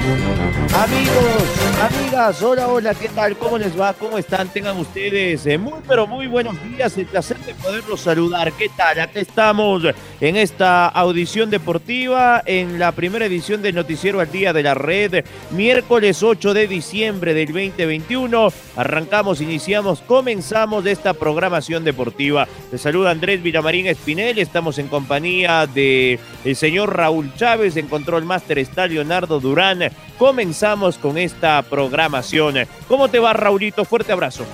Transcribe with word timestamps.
Amigos, 0.00 1.44
amigas, 1.82 2.42
hola, 2.42 2.68
hola, 2.68 2.94
¿qué 2.94 3.08
tal? 3.10 3.36
¿Cómo 3.36 3.58
les 3.58 3.78
va? 3.78 3.92
¿Cómo 3.92 4.16
están? 4.16 4.48
Tengan 4.48 4.78
ustedes 4.78 5.44
eh, 5.44 5.58
muy, 5.58 5.80
pero 5.86 6.06
muy 6.06 6.26
buenos 6.26 6.56
días. 6.64 6.96
El 6.96 7.06
placer 7.06 7.38
de 7.40 7.54
poderlos 7.54 8.00
saludar. 8.00 8.50
¿Qué 8.52 8.70
tal? 8.70 8.98
Aquí 9.00 9.18
estamos 9.18 9.82
en 10.20 10.36
esta 10.36 10.86
audición 10.88 11.50
deportiva, 11.50 12.42
en 12.44 12.78
la 12.78 12.92
primera 12.92 13.26
edición 13.26 13.62
del 13.62 13.74
Noticiero 13.74 14.20
al 14.20 14.30
Día 14.30 14.52
de 14.52 14.62
la 14.62 14.74
Red, 14.74 15.24
miércoles 15.50 16.22
8 16.22 16.54
de 16.54 16.66
diciembre 16.66 17.34
del 17.34 17.46
2021. 17.46 18.52
Arrancamos, 18.76 19.40
iniciamos, 19.40 20.00
comenzamos 20.02 20.84
esta 20.86 21.14
programación 21.14 21.84
deportiva. 21.84 22.46
Les 22.70 22.80
saluda 22.80 23.10
Andrés 23.10 23.42
Villamarín 23.42 23.86
Espinel. 23.86 24.38
Estamos 24.38 24.78
en 24.78 24.88
compañía 24.88 25.66
de 25.66 26.18
el 26.44 26.56
señor 26.56 26.96
Raúl 26.96 27.34
Chávez, 27.34 27.76
en 27.76 27.88
Control 27.88 28.24
Master 28.24 28.58
está 28.58 28.86
Leonardo 28.86 29.40
Durán. 29.40 29.90
Comenzamos 30.18 30.98
con 30.98 31.16
esta 31.16 31.62
programación. 31.62 32.56
¿Cómo 32.88 33.08
te 33.08 33.18
va, 33.18 33.32
Raulito? 33.32 33.84
Fuerte 33.84 34.12
abrazo. 34.12 34.44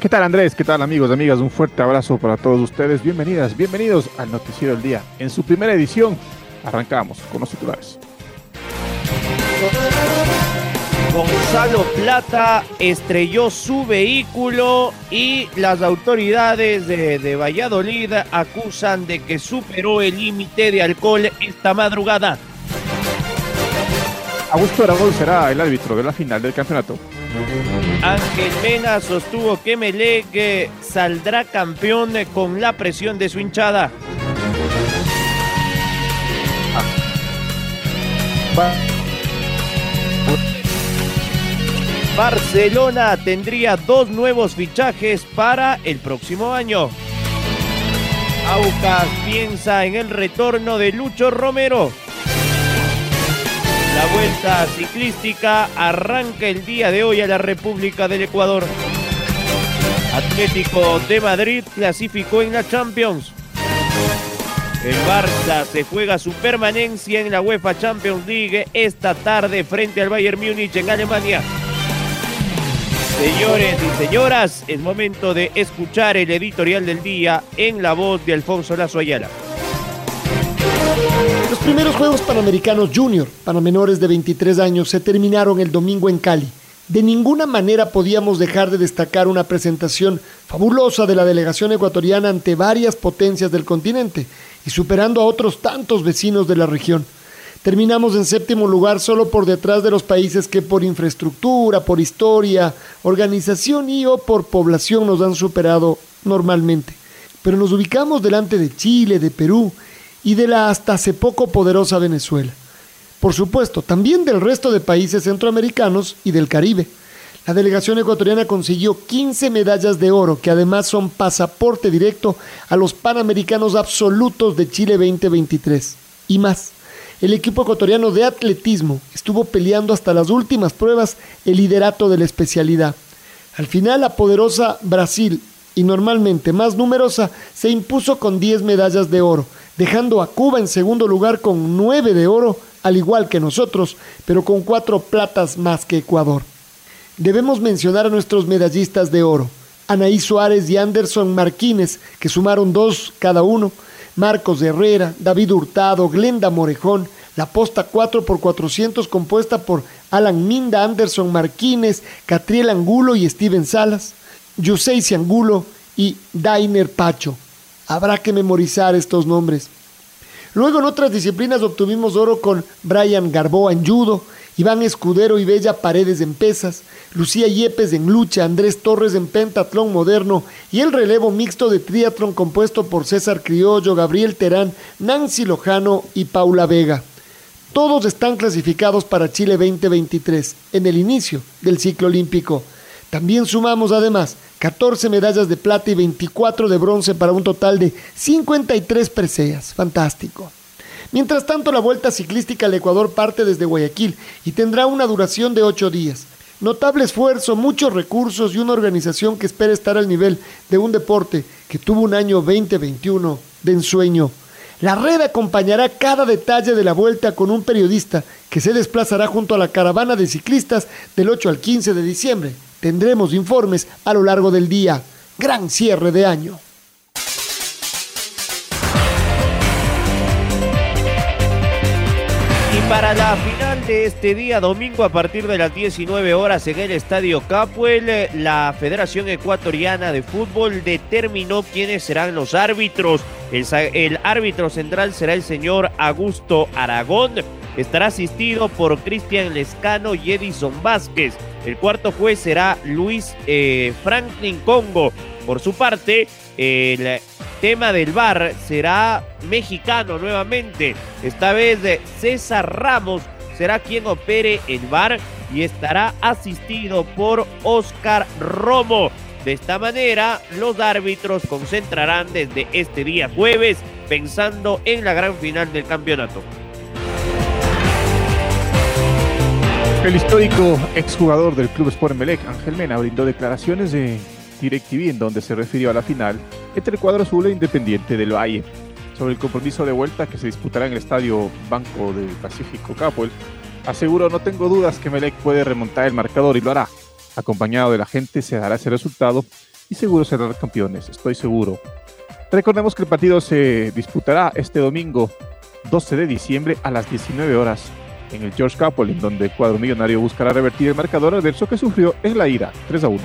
¿Qué 0.00 0.08
tal 0.08 0.22
Andrés? 0.22 0.54
¿Qué 0.54 0.62
tal 0.62 0.80
amigos, 0.80 1.10
amigas? 1.10 1.40
Un 1.40 1.50
fuerte 1.50 1.82
abrazo 1.82 2.18
para 2.18 2.36
todos 2.36 2.60
ustedes. 2.60 3.02
Bienvenidas, 3.02 3.56
bienvenidos 3.56 4.08
al 4.16 4.30
Noticiero 4.30 4.74
del 4.74 4.82
Día. 4.82 5.02
En 5.18 5.28
su 5.28 5.42
primera 5.42 5.72
edición, 5.72 6.16
arrancamos 6.62 7.18
con 7.32 7.40
los 7.40 7.50
titulares. 7.50 7.98
Gonzalo 11.12 11.82
Plata 11.96 12.62
estrelló 12.78 13.50
su 13.50 13.84
vehículo 13.86 14.92
y 15.10 15.48
las 15.56 15.82
autoridades 15.82 16.86
de, 16.86 17.18
de 17.18 17.34
Valladolid 17.34 18.12
acusan 18.30 19.04
de 19.04 19.18
que 19.18 19.40
superó 19.40 20.00
el 20.00 20.16
límite 20.16 20.70
de 20.70 20.80
alcohol 20.80 21.28
esta 21.40 21.74
madrugada. 21.74 22.38
Augusto 24.50 24.84
Aragón 24.84 25.12
será 25.12 25.50
el 25.52 25.60
árbitro 25.60 25.94
de 25.94 26.02
la 26.02 26.12
final 26.12 26.40
del 26.40 26.54
campeonato. 26.54 26.98
Ángel 28.02 28.52
Mena 28.62 29.00
sostuvo 29.00 29.60
que 29.62 29.76
Melec 29.76 30.70
saldrá 30.80 31.44
campeón 31.44 32.14
con 32.32 32.60
la 32.60 32.72
presión 32.72 33.18
de 33.18 33.28
su 33.28 33.40
hinchada. 33.40 33.90
Barcelona 42.16 43.16
tendría 43.16 43.76
dos 43.76 44.08
nuevos 44.08 44.54
fichajes 44.54 45.24
para 45.36 45.78
el 45.84 45.98
próximo 45.98 46.52
año. 46.52 46.90
Aucas 48.50 49.06
piensa 49.26 49.84
en 49.84 49.94
el 49.94 50.10
retorno 50.10 50.78
de 50.78 50.90
Lucho 50.92 51.30
Romero. 51.30 51.92
La 53.98 54.06
vuelta 54.14 54.64
ciclística 54.76 55.68
arranca 55.74 56.46
el 56.46 56.64
día 56.64 56.92
de 56.92 57.02
hoy 57.02 57.20
a 57.20 57.26
la 57.26 57.36
República 57.36 58.06
del 58.06 58.22
Ecuador. 58.22 58.64
Atlético 60.14 61.00
de 61.08 61.20
Madrid 61.20 61.64
clasificó 61.74 62.42
en 62.42 62.52
la 62.52 62.62
Champions. 62.62 63.32
El 64.84 64.94
Barça 65.04 65.64
se 65.64 65.82
juega 65.82 66.16
su 66.16 66.30
permanencia 66.34 67.20
en 67.20 67.32
la 67.32 67.40
UEFA 67.40 67.76
Champions 67.76 68.24
League 68.24 68.68
esta 68.72 69.16
tarde 69.16 69.64
frente 69.64 70.00
al 70.00 70.10
Bayern 70.10 70.38
Múnich 70.38 70.76
en 70.76 70.90
Alemania. 70.90 71.42
Señores 73.18 73.74
y 73.82 74.04
señoras, 74.04 74.62
es 74.68 74.78
momento 74.78 75.34
de 75.34 75.50
escuchar 75.56 76.16
el 76.16 76.30
editorial 76.30 76.86
del 76.86 77.02
día 77.02 77.42
en 77.56 77.82
la 77.82 77.94
voz 77.94 78.24
de 78.24 78.34
Alfonso 78.34 78.76
Lazo 78.76 79.00
Ayala. 79.00 79.28
Primeros 81.68 81.96
Juegos 81.96 82.22
Panamericanos 82.22 82.88
Junior 82.94 83.28
para 83.44 83.60
menores 83.60 84.00
de 84.00 84.06
23 84.06 84.58
años 84.58 84.88
se 84.88 85.00
terminaron 85.00 85.60
el 85.60 85.70
domingo 85.70 86.08
en 86.08 86.16
Cali. 86.16 86.48
De 86.88 87.02
ninguna 87.02 87.44
manera 87.44 87.90
podíamos 87.90 88.38
dejar 88.38 88.70
de 88.70 88.78
destacar 88.78 89.28
una 89.28 89.44
presentación 89.44 90.18
fabulosa 90.46 91.04
de 91.04 91.14
la 91.14 91.26
delegación 91.26 91.70
ecuatoriana 91.70 92.30
ante 92.30 92.54
varias 92.54 92.96
potencias 92.96 93.52
del 93.52 93.66
continente 93.66 94.26
y 94.64 94.70
superando 94.70 95.20
a 95.20 95.26
otros 95.26 95.60
tantos 95.60 96.02
vecinos 96.02 96.48
de 96.48 96.56
la 96.56 96.64
región. 96.64 97.04
Terminamos 97.62 98.16
en 98.16 98.24
séptimo 98.24 98.66
lugar 98.66 98.98
solo 98.98 99.28
por 99.28 99.44
detrás 99.44 99.82
de 99.82 99.90
los 99.90 100.02
países 100.02 100.48
que 100.48 100.62
por 100.62 100.82
infraestructura, 100.82 101.84
por 101.84 102.00
historia, 102.00 102.74
organización 103.02 103.90
y 103.90 104.06
o 104.06 104.16
por 104.16 104.46
población 104.46 105.06
nos 105.06 105.20
han 105.20 105.34
superado 105.34 105.98
normalmente. 106.24 106.94
Pero 107.42 107.58
nos 107.58 107.72
ubicamos 107.72 108.22
delante 108.22 108.56
de 108.56 108.74
Chile, 108.74 109.18
de 109.18 109.30
Perú 109.30 109.70
y 110.24 110.34
de 110.34 110.48
la 110.48 110.70
hasta 110.70 110.94
hace 110.94 111.14
poco 111.14 111.46
poderosa 111.46 111.98
Venezuela. 111.98 112.52
Por 113.20 113.34
supuesto, 113.34 113.82
también 113.82 114.24
del 114.24 114.40
resto 114.40 114.70
de 114.70 114.80
países 114.80 115.24
centroamericanos 115.24 116.16
y 116.24 116.30
del 116.30 116.48
Caribe. 116.48 116.86
La 117.46 117.54
delegación 117.54 117.98
ecuatoriana 117.98 118.44
consiguió 118.44 119.06
15 119.06 119.50
medallas 119.50 119.98
de 119.98 120.10
oro, 120.10 120.38
que 120.40 120.50
además 120.50 120.86
son 120.86 121.08
pasaporte 121.08 121.90
directo 121.90 122.36
a 122.68 122.76
los 122.76 122.92
Panamericanos 122.92 123.74
absolutos 123.74 124.56
de 124.56 124.70
Chile 124.70 124.98
2023. 124.98 125.96
Y 126.28 126.38
más, 126.38 126.72
el 127.20 127.32
equipo 127.32 127.62
ecuatoriano 127.62 128.10
de 128.10 128.24
atletismo 128.24 129.00
estuvo 129.14 129.44
peleando 129.44 129.92
hasta 129.92 130.14
las 130.14 130.30
últimas 130.30 130.72
pruebas 130.72 131.16
el 131.44 131.56
liderato 131.56 132.08
de 132.08 132.18
la 132.18 132.24
especialidad. 132.24 132.94
Al 133.56 133.66
final, 133.66 134.02
la 134.02 134.14
poderosa 134.14 134.78
Brasil, 134.82 135.40
y 135.74 135.82
normalmente 135.82 136.52
más 136.52 136.76
numerosa, 136.76 137.30
se 137.54 137.70
impuso 137.70 138.18
con 138.18 138.38
10 138.38 138.62
medallas 138.62 139.10
de 139.10 139.20
oro, 139.20 139.46
dejando 139.78 140.20
a 140.20 140.26
Cuba 140.26 140.58
en 140.58 140.68
segundo 140.68 141.06
lugar 141.06 141.40
con 141.40 141.76
nueve 141.76 142.12
de 142.12 142.26
oro, 142.26 142.58
al 142.82 142.96
igual 142.96 143.28
que 143.28 143.40
nosotros, 143.40 143.96
pero 144.26 144.44
con 144.44 144.62
cuatro 144.62 144.98
platas 144.98 145.56
más 145.56 145.84
que 145.86 145.98
Ecuador. 145.98 146.42
Debemos 147.16 147.60
mencionar 147.60 148.06
a 148.06 148.10
nuestros 148.10 148.46
medallistas 148.46 149.10
de 149.10 149.22
oro, 149.22 149.48
Anaí 149.86 150.18
Suárez 150.18 150.68
y 150.68 150.76
Anderson 150.76 151.34
Martínez, 151.34 152.00
que 152.18 152.28
sumaron 152.28 152.72
dos 152.72 153.14
cada 153.18 153.42
uno, 153.42 153.72
Marcos 154.16 154.60
Herrera, 154.62 155.14
David 155.18 155.52
Hurtado, 155.52 156.08
Glenda 156.08 156.50
Morejón, 156.50 157.08
la 157.36 157.46
posta 157.46 157.84
4 157.84 158.24
por 158.24 158.40
400 158.40 159.06
compuesta 159.06 159.58
por 159.58 159.84
Alan 160.10 160.46
Minda, 160.48 160.82
Anderson 160.82 161.30
Martínez, 161.30 162.02
Catriel 162.26 162.68
Angulo 162.68 163.14
y 163.14 163.30
Steven 163.30 163.64
Salas, 163.64 164.14
Yusei 164.56 165.02
Angulo 165.14 165.64
y 165.96 166.16
Dainer 166.32 166.90
Pacho. 166.90 167.36
Habrá 167.88 168.18
que 168.18 168.32
memorizar 168.32 168.94
estos 168.94 169.26
nombres. 169.26 169.68
Luego 170.54 170.78
en 170.78 170.84
otras 170.84 171.10
disciplinas 171.10 171.62
obtuvimos 171.62 172.16
oro 172.16 172.40
con 172.40 172.64
Brian 172.82 173.32
Garboa 173.32 173.72
en 173.72 173.84
judo, 173.84 174.22
Iván 174.58 174.82
Escudero 174.82 175.38
y 175.38 175.44
Bella 175.44 175.80
Paredes 175.80 176.20
en 176.20 176.34
pesas, 176.34 176.82
Lucía 177.14 177.46
Yepes 177.46 177.92
en 177.92 178.06
lucha, 178.06 178.44
Andrés 178.44 178.82
Torres 178.82 179.14
en 179.14 179.26
pentatlón 179.26 179.92
moderno 179.92 180.42
y 180.70 180.80
el 180.80 180.92
relevo 180.92 181.30
mixto 181.30 181.70
de 181.70 181.78
triatlón 181.78 182.34
compuesto 182.34 182.84
por 182.86 183.06
César 183.06 183.42
Criollo, 183.42 183.94
Gabriel 183.94 184.36
Terán, 184.36 184.72
Nancy 184.98 185.44
Lojano 185.44 186.04
y 186.14 186.26
Paula 186.26 186.66
Vega. 186.66 187.02
Todos 187.72 188.04
están 188.04 188.36
clasificados 188.36 189.04
para 189.04 189.30
Chile 189.30 189.56
2023 189.56 190.56
en 190.72 190.86
el 190.86 190.98
inicio 190.98 191.40
del 191.62 191.78
ciclo 191.78 192.08
olímpico. 192.08 192.62
También 193.10 193.46
sumamos 193.46 193.92
además 193.92 194.36
14 194.58 195.08
medallas 195.08 195.48
de 195.48 195.56
plata 195.56 195.90
y 195.90 195.94
24 195.94 196.68
de 196.68 196.76
bronce 196.76 197.14
para 197.14 197.32
un 197.32 197.42
total 197.42 197.78
de 197.78 197.92
53 198.14 199.10
preseas. 199.10 199.72
Fantástico. 199.72 200.50
Mientras 201.10 201.46
tanto, 201.46 201.72
la 201.72 201.80
Vuelta 201.80 202.10
Ciclística 202.10 202.66
al 202.66 202.74
Ecuador 202.74 203.12
parte 203.12 203.44
desde 203.44 203.64
Guayaquil 203.64 204.16
y 204.44 204.52
tendrá 204.52 204.86
una 204.86 205.06
duración 205.06 205.54
de 205.54 205.62
8 205.62 205.90
días. 205.90 206.26
Notable 206.60 207.04
esfuerzo, 207.04 207.56
muchos 207.56 207.94
recursos 207.94 208.54
y 208.54 208.58
una 208.58 208.72
organización 208.72 209.38
que 209.38 209.46
espera 209.46 209.72
estar 209.72 209.96
al 209.96 210.08
nivel 210.08 210.38
de 210.68 210.76
un 210.76 210.92
deporte 210.92 211.44
que 211.68 211.78
tuvo 211.78 212.02
un 212.02 212.14
año 212.14 212.42
2021 212.42 213.38
de 213.62 213.72
ensueño. 213.72 214.30
La 214.80 214.96
red 214.96 215.20
acompañará 215.20 215.88
cada 215.88 216.24
detalle 216.26 216.74
de 216.74 216.84
la 216.84 216.92
vuelta 216.92 217.32
con 217.32 217.50
un 217.50 217.62
periodista 217.62 218.22
que 218.50 218.60
se 218.60 218.72
desplazará 218.72 219.26
junto 219.28 219.54
a 219.54 219.58
la 219.58 219.68
caravana 219.68 220.14
de 220.14 220.26
ciclistas 220.26 220.88
del 221.16 221.30
8 221.30 221.48
al 221.48 221.58
15 221.58 221.94
de 221.94 222.02
diciembre. 222.02 222.54
Tendremos 222.80 223.34
informes 223.34 223.88
a 224.04 224.14
lo 224.14 224.22
largo 224.22 224.50
del 224.50 224.68
día. 224.68 225.02
Gran 225.36 225.68
cierre 225.68 226.12
de 226.12 226.26
año. 226.26 226.58
Y 232.76 232.88
para 232.88 233.14
la 233.14 233.36
final 233.36 233.86
de 233.86 234.06
este 234.06 234.34
día, 234.34 234.60
domingo, 234.60 235.02
a 235.02 235.08
partir 235.08 235.46
de 235.48 235.58
las 235.58 235.74
19 235.74 236.34
horas 236.34 236.66
en 236.68 236.78
el 236.78 236.92
Estadio 236.92 237.40
Capuel, 237.40 238.28
la 238.34 238.74
Federación 238.78 239.28
Ecuatoriana 239.28 240.12
de 240.12 240.22
Fútbol 240.22 240.84
determinó 240.84 241.62
quiénes 241.62 242.04
serán 242.04 242.34
los 242.34 242.54
árbitros. 242.54 243.22
El, 243.50 243.66
el 243.94 244.20
árbitro 244.22 244.70
central 244.70 245.14
será 245.14 245.34
el 245.34 245.42
señor 245.42 245.90
Augusto 245.98 246.68
Aragón. 246.76 247.32
Estará 247.76 248.06
asistido 248.06 248.68
por 248.68 248.98
Cristian 248.98 249.54
Lescano 249.54 250.14
y 250.14 250.32
Edison 250.32 250.82
Vázquez. 250.82 251.34
El 251.68 251.76
cuarto 251.76 252.12
juez 252.12 252.38
será 252.38 252.78
Luis 252.86 253.36
eh, 253.46 253.92
Franklin 254.02 254.58
Congo. 254.60 255.12
Por 255.44 255.60
su 255.60 255.74
parte, 255.74 256.26
el 256.56 257.20
tema 257.60 257.92
del 257.92 258.12
bar 258.12 258.54
será 258.66 259.22
mexicano 259.50 260.16
nuevamente. 260.16 260.94
Esta 261.22 261.52
vez 261.52 261.78
César 262.20 262.74
Ramos 262.74 263.20
será 263.58 263.80
quien 263.80 264.06
opere 264.06 264.60
el 264.66 264.80
bar 264.86 265.18
y 265.52 265.60
estará 265.60 266.14
asistido 266.22 267.04
por 267.04 267.46
Oscar 267.64 268.26
Romo. 268.40 269.10
De 269.44 269.52
esta 269.52 269.78
manera, 269.78 270.40
los 270.58 270.80
árbitros 270.80 271.42
concentrarán 271.50 272.32
desde 272.32 272.66
este 272.72 273.04
día 273.04 273.28
jueves 273.28 273.76
pensando 274.08 274.80
en 274.86 275.04
la 275.04 275.12
gran 275.12 275.34
final 275.36 275.70
del 275.70 275.84
campeonato. 275.84 276.42
El 280.04 280.16
histórico 280.16 280.78
exjugador 280.94 281.54
del 281.54 281.68
Club 281.68 281.88
Sport 281.88 282.14
Melec, 282.14 282.40
Ángel 282.46 282.76
Mena, 282.76 282.96
brindó 282.96 283.26
declaraciones 283.26 283.92
de 283.92 284.18
DirecTV 284.60 285.10
en 285.10 285.18
donde 285.18 285.42
se 285.42 285.54
refirió 285.54 285.90
a 285.90 285.92
la 285.92 286.02
final 286.02 286.38
entre 286.74 286.94
el 286.94 287.00
cuadro 287.00 287.24
azul 287.24 287.46
e 287.46 287.50
Independiente 287.50 288.16
del 288.16 288.32
Valle. 288.32 288.62
Sobre 289.18 289.32
el 289.32 289.38
compromiso 289.38 289.84
de 289.84 289.92
vuelta 289.92 290.26
que 290.26 290.38
se 290.38 290.46
disputará 290.46 290.86
en 290.86 290.92
el 290.92 290.98
Estadio 290.98 291.50
Banco 291.68 292.12
del 292.12 292.28
Pacífico 292.40 292.94
Capoel, 292.94 293.30
aseguró 293.86 294.30
no 294.30 294.38
tengo 294.38 294.68
dudas 294.68 294.98
que 294.98 295.10
Melec 295.10 295.34
puede 295.34 295.64
remontar 295.64 296.06
el 296.06 296.14
marcador 296.14 296.56
y 296.56 296.60
lo 296.60 296.70
hará. 296.70 296.88
Acompañado 297.36 297.92
de 297.92 297.98
la 297.98 298.06
gente 298.06 298.40
se 298.40 298.56
dará 298.56 298.76
ese 298.76 298.90
resultado 298.90 299.44
y 299.90 299.96
seguro 299.96 300.24
serán 300.24 300.54
campeones, 300.54 301.08
estoy 301.08 301.34
seguro. 301.34 301.80
Recordemos 302.50 302.94
que 302.94 303.02
el 303.02 303.08
partido 303.08 303.40
se 303.40 303.90
disputará 303.90 304.52
este 304.54 304.78
domingo 304.78 305.30
12 305.90 306.16
de 306.16 306.26
diciembre 306.26 306.78
a 306.82 306.90
las 306.90 307.10
19 307.10 307.56
horas 307.56 307.90
en 308.32 308.42
el 308.42 308.52
George 308.52 308.76
Capel, 308.76 309.10
en 309.10 309.20
donde 309.20 309.46
el 309.46 309.50
cuadro 309.52 309.78
millonario 309.78 310.20
buscará 310.20 310.52
revertir 310.52 310.88
el 310.88 310.94
marcador 310.94 311.34
adverso 311.34 311.68
que 311.68 311.76
sufrió 311.76 312.14
en 312.22 312.38
la 312.38 312.48
ira 312.48 312.72
3 312.88 313.04
a 313.04 313.08
1. 313.08 313.20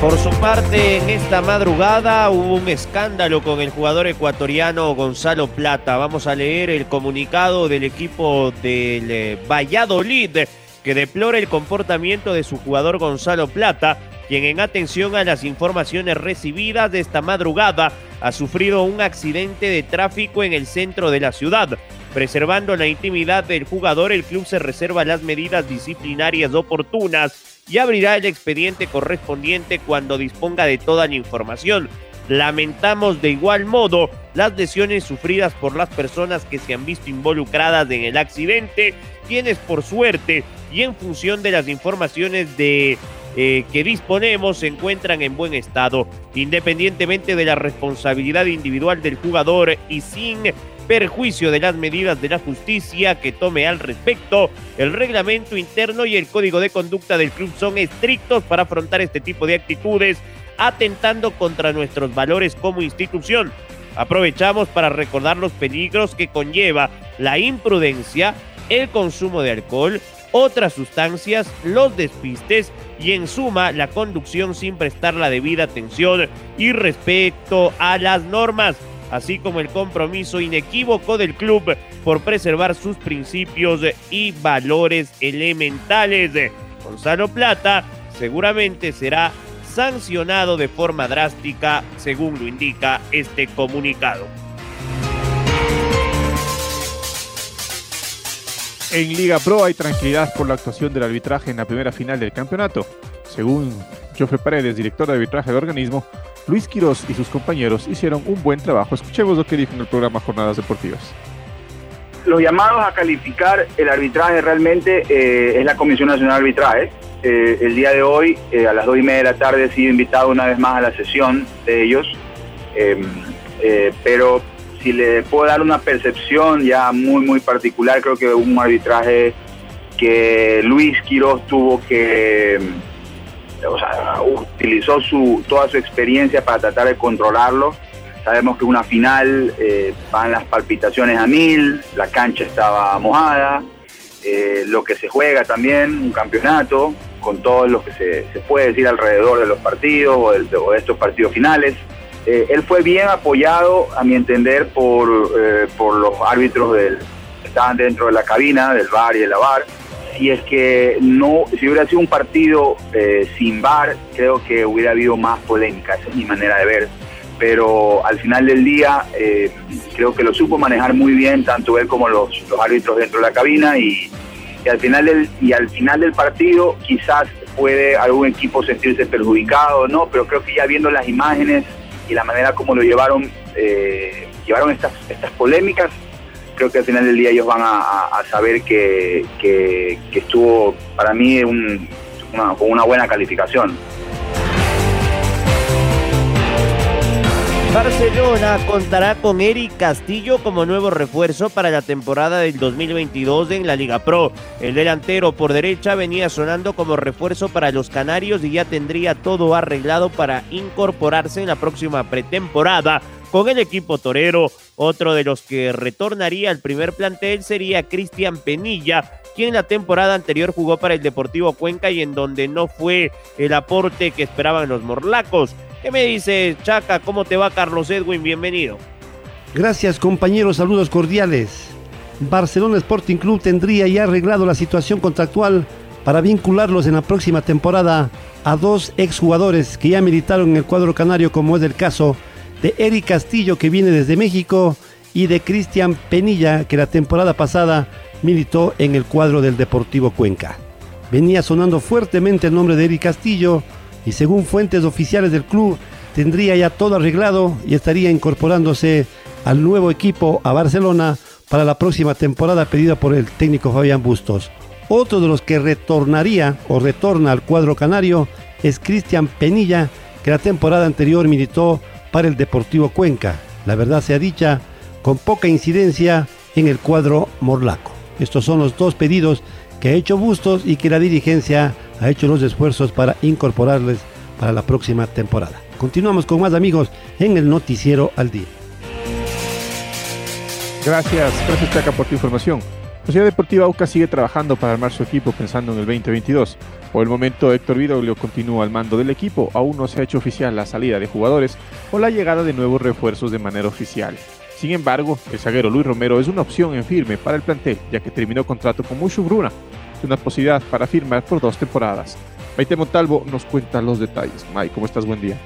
Por 0.00 0.16
su 0.16 0.30
parte, 0.40 0.96
en 0.96 1.10
esta 1.10 1.42
madrugada 1.42 2.30
hubo 2.30 2.54
un 2.54 2.68
escándalo 2.70 3.42
con 3.42 3.60
el 3.60 3.68
jugador 3.68 4.06
ecuatoriano 4.06 4.94
Gonzalo 4.94 5.46
Plata. 5.46 5.98
Vamos 5.98 6.26
a 6.26 6.34
leer 6.34 6.70
el 6.70 6.86
comunicado 6.86 7.68
del 7.68 7.84
equipo 7.84 8.50
del 8.62 9.10
eh, 9.10 9.38
Valladolid 9.46 10.38
que 10.82 10.94
deplora 10.94 11.36
el 11.36 11.48
comportamiento 11.48 12.32
de 12.32 12.44
su 12.44 12.56
jugador 12.56 12.96
Gonzalo 12.96 13.48
Plata, 13.48 13.98
quien 14.30 14.44
en 14.44 14.60
atención 14.60 15.16
a 15.16 15.24
las 15.24 15.42
informaciones 15.42 16.16
recibidas 16.16 16.92
de 16.92 17.00
esta 17.00 17.20
madrugada 17.20 17.90
ha 18.20 18.30
sufrido 18.30 18.84
un 18.84 19.00
accidente 19.00 19.66
de 19.66 19.82
tráfico 19.82 20.44
en 20.44 20.52
el 20.52 20.66
centro 20.66 21.10
de 21.10 21.18
la 21.18 21.32
ciudad. 21.32 21.76
Preservando 22.14 22.76
la 22.76 22.86
intimidad 22.86 23.42
del 23.42 23.64
jugador, 23.64 24.12
el 24.12 24.22
club 24.22 24.46
se 24.46 24.60
reserva 24.60 25.04
las 25.04 25.24
medidas 25.24 25.68
disciplinarias 25.68 26.54
oportunas 26.54 27.62
y 27.68 27.78
abrirá 27.78 28.14
el 28.14 28.24
expediente 28.24 28.86
correspondiente 28.86 29.80
cuando 29.80 30.16
disponga 30.16 30.64
de 30.64 30.78
toda 30.78 31.08
la 31.08 31.16
información. 31.16 31.88
Lamentamos 32.28 33.20
de 33.20 33.30
igual 33.30 33.64
modo 33.64 34.10
las 34.34 34.56
lesiones 34.56 35.02
sufridas 35.02 35.54
por 35.54 35.74
las 35.74 35.88
personas 35.88 36.44
que 36.44 36.60
se 36.60 36.72
han 36.72 36.86
visto 36.86 37.10
involucradas 37.10 37.90
en 37.90 38.04
el 38.04 38.16
accidente, 38.16 38.94
quienes 39.26 39.58
por 39.58 39.82
suerte 39.82 40.44
y 40.70 40.82
en 40.82 40.94
función 40.94 41.42
de 41.42 41.50
las 41.50 41.66
informaciones 41.66 42.56
de 42.56 42.96
eh, 43.36 43.64
que 43.72 43.84
disponemos 43.84 44.58
se 44.58 44.66
encuentran 44.66 45.22
en 45.22 45.36
buen 45.36 45.54
estado, 45.54 46.08
independientemente 46.34 47.36
de 47.36 47.44
la 47.44 47.54
responsabilidad 47.54 48.46
individual 48.46 49.02
del 49.02 49.16
jugador 49.16 49.76
y 49.88 50.00
sin 50.00 50.52
perjuicio 50.88 51.52
de 51.52 51.60
las 51.60 51.76
medidas 51.76 52.20
de 52.20 52.28
la 52.28 52.40
justicia 52.40 53.20
que 53.20 53.30
tome 53.30 53.68
al 53.68 53.78
respecto. 53.78 54.50
El 54.76 54.92
reglamento 54.92 55.56
interno 55.56 56.04
y 56.04 56.16
el 56.16 56.26
código 56.26 56.58
de 56.58 56.70
conducta 56.70 57.16
del 57.16 57.30
club 57.30 57.52
son 57.56 57.78
estrictos 57.78 58.42
para 58.42 58.64
afrontar 58.64 59.00
este 59.00 59.20
tipo 59.20 59.46
de 59.46 59.54
actitudes, 59.54 60.18
atentando 60.58 61.30
contra 61.30 61.72
nuestros 61.72 62.12
valores 62.12 62.56
como 62.56 62.82
institución. 62.82 63.52
Aprovechamos 63.94 64.66
para 64.66 64.88
recordar 64.88 65.36
los 65.36 65.52
peligros 65.52 66.16
que 66.16 66.26
conlleva 66.26 66.90
la 67.18 67.38
imprudencia, 67.38 68.34
el 68.68 68.88
consumo 68.88 69.42
de 69.42 69.52
alcohol, 69.52 70.00
otras 70.32 70.74
sustancias, 70.74 71.50
los 71.64 71.96
despistes 71.96 72.72
y 73.00 73.12
en 73.12 73.26
suma 73.26 73.72
la 73.72 73.88
conducción 73.88 74.54
sin 74.54 74.76
prestar 74.76 75.14
la 75.14 75.30
debida 75.30 75.64
atención 75.64 76.28
y 76.58 76.72
respeto 76.72 77.72
a 77.78 77.98
las 77.98 78.22
normas, 78.22 78.76
así 79.10 79.38
como 79.38 79.60
el 79.60 79.68
compromiso 79.68 80.40
inequívoco 80.40 81.18
del 81.18 81.34
club 81.34 81.76
por 82.04 82.20
preservar 82.20 82.74
sus 82.74 82.96
principios 82.96 83.80
y 84.10 84.32
valores 84.32 85.12
elementales. 85.20 86.52
Gonzalo 86.84 87.28
Plata 87.28 87.84
seguramente 88.18 88.92
será 88.92 89.32
sancionado 89.64 90.56
de 90.56 90.68
forma 90.68 91.08
drástica, 91.08 91.84
según 91.96 92.38
lo 92.38 92.48
indica 92.48 93.00
este 93.12 93.46
comunicado. 93.46 94.26
En 98.92 99.08
Liga 99.08 99.38
Pro 99.38 99.62
hay 99.62 99.72
tranquilidad 99.72 100.34
por 100.34 100.48
la 100.48 100.54
actuación 100.54 100.92
del 100.92 101.04
arbitraje 101.04 101.52
en 101.52 101.58
la 101.58 101.64
primera 101.64 101.92
final 101.92 102.18
del 102.18 102.32
campeonato. 102.32 102.84
Según 103.22 103.72
Joffre 104.18 104.38
Paredes, 104.38 104.74
director 104.74 105.06
de 105.06 105.12
arbitraje 105.12 105.50
del 105.50 105.58
organismo, 105.58 106.04
Luis 106.48 106.66
Quiroz 106.66 107.04
y 107.08 107.14
sus 107.14 107.28
compañeros 107.28 107.86
hicieron 107.86 108.24
un 108.26 108.42
buen 108.42 108.58
trabajo. 108.58 108.96
Escuchemos 108.96 109.38
lo 109.38 109.44
que 109.44 109.56
dijo 109.56 109.74
en 109.74 109.82
el 109.82 109.86
programa 109.86 110.18
Jornadas 110.18 110.56
Deportivas. 110.56 111.14
Los 112.26 112.42
llamados 112.42 112.84
a 112.84 112.92
calificar 112.92 113.68
el 113.76 113.88
arbitraje 113.88 114.40
realmente 114.40 115.04
eh, 115.08 115.60
es 115.60 115.64
la 115.64 115.76
Comisión 115.76 116.08
Nacional 116.08 116.42
de 116.42 116.48
Arbitraje. 116.48 116.92
Eh, 117.22 117.58
el 117.60 117.76
día 117.76 117.92
de 117.92 118.02
hoy, 118.02 118.36
eh, 118.50 118.66
a 118.66 118.72
las 118.72 118.86
dos 118.86 118.98
y 118.98 119.02
media 119.02 119.18
de 119.18 119.24
la 119.24 119.34
tarde, 119.34 119.66
he 119.66 119.70
sido 119.70 119.90
invitado 119.90 120.30
una 120.30 120.46
vez 120.46 120.58
más 120.58 120.78
a 120.78 120.80
la 120.80 120.96
sesión 120.96 121.46
de 121.64 121.84
ellos. 121.84 122.08
Em, 122.74 123.06
pero 124.02 124.42
si 124.82 124.92
le 124.92 125.22
puedo 125.22 125.46
dar 125.46 125.60
una 125.60 125.78
percepción 125.78 126.64
ya 126.64 126.92
muy, 126.92 127.24
muy 127.24 127.40
particular, 127.40 128.00
creo 128.00 128.16
que 128.16 128.32
un 128.32 128.58
arbitraje 128.58 129.34
que 129.96 130.62
Luis 130.64 131.00
Quiroz 131.02 131.46
tuvo 131.46 131.80
que, 131.86 132.58
o 133.68 133.78
sea, 133.78 134.22
utilizó 134.22 135.00
su, 135.00 135.44
toda 135.46 135.68
su 135.68 135.76
experiencia 135.76 136.42
para 136.44 136.58
tratar 136.58 136.88
de 136.88 136.96
controlarlo. 136.96 137.74
Sabemos 138.24 138.56
que 138.58 138.64
una 138.64 138.82
final 138.82 139.54
eh, 139.58 139.94
van 140.10 140.32
las 140.32 140.44
palpitaciones 140.44 141.18
a 141.18 141.26
mil, 141.26 141.82
la 141.96 142.06
cancha 142.06 142.44
estaba 142.44 142.98
mojada, 142.98 143.62
eh, 144.24 144.64
lo 144.66 144.84
que 144.84 144.94
se 144.94 145.08
juega 145.08 145.44
también, 145.44 145.98
un 145.98 146.12
campeonato, 146.12 146.94
con 147.20 147.42
todo 147.42 147.66
lo 147.66 147.84
que 147.84 147.92
se, 147.92 148.40
puede 148.48 148.68
decir 148.68 148.88
alrededor 148.88 149.40
de 149.40 149.46
los 149.46 149.58
partidos 149.58 150.16
o 150.18 150.32
de 150.32 150.78
estos 150.78 150.96
partidos 150.96 151.32
finales. 151.32 151.76
Eh, 152.32 152.46
él 152.48 152.62
fue 152.62 152.80
bien 152.80 153.08
apoyado, 153.08 153.88
a 153.96 154.04
mi 154.04 154.14
entender, 154.14 154.68
por, 154.68 155.32
eh, 155.36 155.66
por 155.76 155.96
los 155.96 156.14
árbitros 156.24 156.74
del, 156.74 156.98
que 157.42 157.48
estaban 157.48 157.76
dentro 157.76 158.06
de 158.06 158.12
la 158.12 158.22
cabina, 158.22 158.72
del 158.72 158.86
bar 158.86 159.16
y 159.16 159.18
de 159.18 159.26
la 159.26 159.36
bar. 159.36 159.64
Si 160.16 160.30
es 160.30 160.40
que 160.42 160.96
no, 161.00 161.42
si 161.58 161.66
hubiera 161.66 161.86
sido 161.86 161.98
un 161.98 162.06
partido 162.06 162.76
eh, 162.92 163.28
sin 163.36 163.60
bar, 163.60 163.96
creo 164.14 164.44
que 164.44 164.64
hubiera 164.64 164.92
habido 164.92 165.16
más 165.16 165.40
polémica, 165.40 165.96
esa 165.96 166.08
es 166.08 166.14
mi 166.14 166.24
manera 166.24 166.56
de 166.58 166.66
ver. 166.66 166.88
Pero 167.36 168.06
al 168.06 168.20
final 168.20 168.46
del 168.46 168.64
día, 168.64 169.02
creo 169.96 170.14
que 170.14 170.22
lo 170.22 170.32
supo 170.32 170.56
manejar 170.56 170.94
muy 170.94 171.14
bien, 171.14 171.42
tanto 171.42 171.78
él 171.78 171.88
como 171.88 172.08
los, 172.08 172.48
los 172.48 172.60
árbitros 172.60 172.98
dentro 172.98 173.18
de 173.18 173.26
la 173.26 173.32
cabina. 173.32 173.76
Y, 173.76 174.08
y, 174.64 174.68
al 174.68 174.78
final 174.78 175.06
del, 175.06 175.28
y 175.40 175.52
al 175.52 175.68
final 175.68 175.98
del 175.98 176.12
partido, 176.12 176.76
quizás 176.86 177.26
puede 177.56 177.96
algún 177.96 178.28
equipo 178.28 178.62
sentirse 178.62 179.04
perjudicado, 179.06 179.88
¿no? 179.88 180.06
Pero 180.12 180.26
creo 180.26 180.44
que 180.44 180.54
ya 180.54 180.66
viendo 180.66 180.90
las 180.90 181.08
imágenes, 181.08 181.64
y 182.10 182.14
la 182.14 182.24
manera 182.24 182.52
como 182.54 182.74
lo 182.74 182.82
llevaron, 182.82 183.30
eh, 183.54 184.28
llevaron 184.44 184.72
estas, 184.72 184.92
estas 185.08 185.30
polémicas, 185.32 185.90
creo 186.56 186.70
que 186.70 186.78
al 186.78 186.84
final 186.84 187.06
del 187.06 187.16
día 187.16 187.30
ellos 187.30 187.46
van 187.46 187.60
a, 187.62 188.22
saber 188.28 188.62
que, 188.62 189.24
que, 189.38 189.98
estuvo 190.12 190.74
para 190.96 191.14
mí 191.14 191.40
con 191.42 192.70
una 192.70 192.82
buena 192.84 193.06
calificación. 193.08 193.78
Barcelona 197.74 198.58
contará 198.66 199.14
con 199.14 199.40
Eric 199.40 199.76
Castillo 199.76 200.38
como 200.42 200.66
nuevo 200.66 200.90
refuerzo 200.90 201.50
para 201.50 201.70
la 201.70 201.82
temporada 201.82 202.40
del 202.40 202.58
2022 202.58 203.52
en 203.52 203.64
la 203.64 203.76
Liga 203.76 204.00
Pro. 204.00 204.32
El 204.60 204.74
delantero 204.74 205.30
por 205.32 205.52
derecha 205.52 205.94
venía 205.94 206.28
sonando 206.30 206.72
como 206.72 206.96
refuerzo 206.96 207.48
para 207.48 207.70
los 207.70 207.88
Canarios 207.88 208.42
y 208.42 208.50
ya 208.50 208.64
tendría 208.64 209.14
todo 209.14 209.54
arreglado 209.54 210.08
para 210.08 210.42
incorporarse 210.50 211.42
en 211.42 211.46
la 211.46 211.54
próxima 211.54 212.10
pretemporada 212.10 213.02
con 213.30 213.48
el 213.48 213.60
equipo 213.60 213.98
torero. 213.98 214.50
Otro 214.74 215.14
de 215.14 215.22
los 215.22 215.42
que 215.42 215.70
retornaría 215.70 216.50
al 216.50 216.58
primer 216.58 216.92
plantel 216.92 217.44
sería 217.44 217.84
Cristian 217.84 218.38
Penilla, 218.38 219.22
quien 219.36 219.54
la 219.54 219.62
temporada 219.62 220.14
anterior 220.14 220.52
jugó 220.52 220.78
para 220.78 220.94
el 220.94 221.02
Deportivo 221.02 221.52
Cuenca 221.52 221.92
y 221.92 222.02
en 222.02 222.14
donde 222.14 222.48
no 222.48 222.66
fue 222.66 223.12
el 223.38 223.54
aporte 223.54 224.10
que 224.10 224.24
esperaban 224.24 224.68
los 224.68 224.82
morlacos. 224.82 225.54
¿Qué 225.82 225.90
me 225.90 226.04
dice 226.04 226.56
Chaca? 226.62 227.00
¿Cómo 227.00 227.24
te 227.24 227.38
va 227.38 227.50
Carlos 227.50 227.88
Edwin? 227.88 228.22
Bienvenido. 228.22 228.76
Gracias 229.54 229.98
compañeros, 229.98 230.58
saludos 230.58 230.90
cordiales. 230.90 231.68
Barcelona 232.20 232.76
Sporting 232.76 233.16
Club 233.16 233.40
tendría 233.40 233.88
ya 233.88 234.04
arreglado 234.04 234.44
la 234.44 234.54
situación 234.54 235.00
contractual 235.00 235.66
para 236.04 236.20
vincularlos 236.20 236.86
en 236.86 236.94
la 236.94 237.00
próxima 237.00 237.40
temporada 237.40 238.10
a 238.44 238.56
dos 238.56 238.92
exjugadores 238.98 239.78
que 239.78 239.88
ya 239.88 240.02
militaron 240.02 240.50
en 240.50 240.56
el 240.56 240.64
cuadro 240.64 240.94
canario 240.94 241.32
como 241.32 241.56
es 241.56 241.62
el 241.62 241.74
caso 241.74 242.14
de 242.60 242.74
Eric 242.76 243.06
Castillo 243.06 243.56
que 243.56 243.70
viene 243.70 243.90
desde 243.90 244.18
México 244.18 244.76
y 245.14 245.28
de 245.28 245.40
Cristian 245.40 245.96
Penilla 246.10 246.64
que 246.64 246.76
la 246.76 246.86
temporada 246.88 247.32
pasada 247.32 247.88
militó 248.22 248.74
en 248.78 248.94
el 248.94 249.04
cuadro 249.04 249.40
del 249.40 249.56
Deportivo 249.56 250.10
Cuenca. 250.10 250.58
Venía 251.10 251.42
sonando 251.42 251.80
fuertemente 251.80 252.48
el 252.48 252.54
nombre 252.54 252.76
de 252.76 252.84
Eric 252.84 253.02
Castillo 253.02 253.62
y 254.06 254.12
según 254.12 254.44
fuentes 254.44 254.84
oficiales 254.84 255.32
del 255.32 255.44
club 255.44 255.78
tendría 256.14 256.56
ya 256.56 256.70
todo 256.70 256.96
arreglado 256.96 257.56
y 257.66 257.74
estaría 257.74 258.10
incorporándose 258.10 259.06
al 259.44 259.62
nuevo 259.62 259.90
equipo 259.90 260.40
a 260.44 260.52
Barcelona 260.52 261.16
para 261.48 261.64
la 261.64 261.78
próxima 261.78 262.14
temporada 262.14 262.64
pedida 262.64 262.94
por 262.94 263.14
el 263.14 263.26
técnico 263.26 263.72
Fabián 263.72 264.02
Bustos. 264.02 264.50
Otro 264.88 265.20
de 265.20 265.28
los 265.28 265.42
que 265.42 265.58
retornaría 265.58 266.58
o 266.68 266.80
retorna 266.80 267.32
al 267.32 267.42
cuadro 267.42 267.76
canario 267.76 268.28
es 268.62 268.78
Cristian 268.78 269.28
Penilla, 269.28 269.88
que 270.24 270.30
la 270.30 270.38
temporada 270.38 270.86
anterior 270.86 271.28
militó 271.28 271.80
para 272.10 272.28
el 272.28 272.36
Deportivo 272.36 272.90
Cuenca. 272.90 273.36
La 273.66 273.74
verdad 273.74 274.00
sea 274.00 274.18
dicha, 274.18 274.60
con 275.02 275.18
poca 275.18 275.48
incidencia 275.48 276.28
en 276.56 276.66
el 276.66 276.78
cuadro 276.78 277.28
morlaco. 277.40 277.92
Estos 278.18 278.44
son 278.44 278.58
los 278.58 278.76
dos 278.76 278.94
pedidos 278.94 279.42
que 279.80 279.88
ha 279.88 279.92
hecho 279.92 280.18
Bustos 280.18 280.62
y 280.64 280.76
que 280.76 280.90
la 280.90 280.98
dirigencia 280.98 281.74
ha 282.00 282.08
hecho 282.08 282.26
los 282.26 282.42
esfuerzos 282.42 282.90
para 282.92 283.16
incorporarles 283.22 283.98
para 284.38 284.52
la 284.52 284.62
próxima 284.62 285.06
temporada. 285.06 285.60
Continuamos 285.78 286.26
con 286.26 286.40
más 286.40 286.54
amigos 286.54 286.90
en 287.18 287.36
el 287.36 287.48
Noticiero 287.48 288.10
al 288.16 288.30
Día. 288.30 288.46
Gracias, 290.84 291.32
gracias 291.46 291.70
Chaca 291.72 291.92
por 291.92 292.06
tu 292.06 292.14
información. 292.14 292.60
Sociedad 293.04 293.26
Deportiva 293.26 293.68
UCA 293.68 293.86
sigue 293.86 294.06
trabajando 294.06 294.56
para 294.56 294.74
armar 294.74 294.92
su 294.92 295.02
equipo 295.02 295.32
pensando 295.32 295.72
en 295.72 295.78
el 295.80 295.86
2022. 295.86 296.56
Por 296.92 297.02
el 297.02 297.08
momento, 297.08 297.52
Héctor 297.52 297.78
Vidoglio 297.78 298.14
continúa 298.14 298.64
al 298.64 298.70
mando 298.70 298.96
del 298.96 299.10
equipo. 299.10 299.50
Aún 299.52 299.76
no 299.76 299.88
se 299.88 300.00
ha 300.00 300.04
hecho 300.04 300.18
oficial 300.18 300.56
la 300.56 300.66
salida 300.66 300.98
de 300.98 301.06
jugadores 301.06 301.56
o 301.92 301.98
la 301.98 302.10
llegada 302.10 302.44
de 302.44 302.52
nuevos 302.52 302.80
refuerzos 302.80 303.30
de 303.30 303.38
manera 303.38 303.68
oficial. 303.68 304.16
Sin 304.56 304.72
embargo, 304.72 305.18
el 305.32 305.38
zaguero 305.38 305.70
Luis 305.70 305.86
Romero 305.86 306.20
es 306.20 306.28
una 306.28 306.42
opción 306.42 306.74
en 306.74 306.84
firme 306.84 307.16
para 307.16 307.36
el 307.36 307.42
plantel, 307.42 307.78
ya 307.90 308.00
que 308.00 308.10
terminó 308.10 308.44
contrato 308.44 308.82
con 308.82 308.98
Mushu 308.98 309.22
Bruna 309.22 309.50
una 310.06 310.16
posibilidad 310.16 310.62
para 310.70 310.86
firmar 310.86 311.24
por 311.24 311.40
dos 311.40 311.56
temporadas. 311.56 312.16
Maite 312.56 312.76
Montalvo 312.76 313.24
nos 313.30 313.44
cuenta 313.44 313.80
los 313.80 313.98
detalles. 313.98 314.44
May, 314.52 314.68
¿cómo 314.68 314.86
estás? 314.86 315.06
Buen 315.06 315.20
día. 315.20 315.36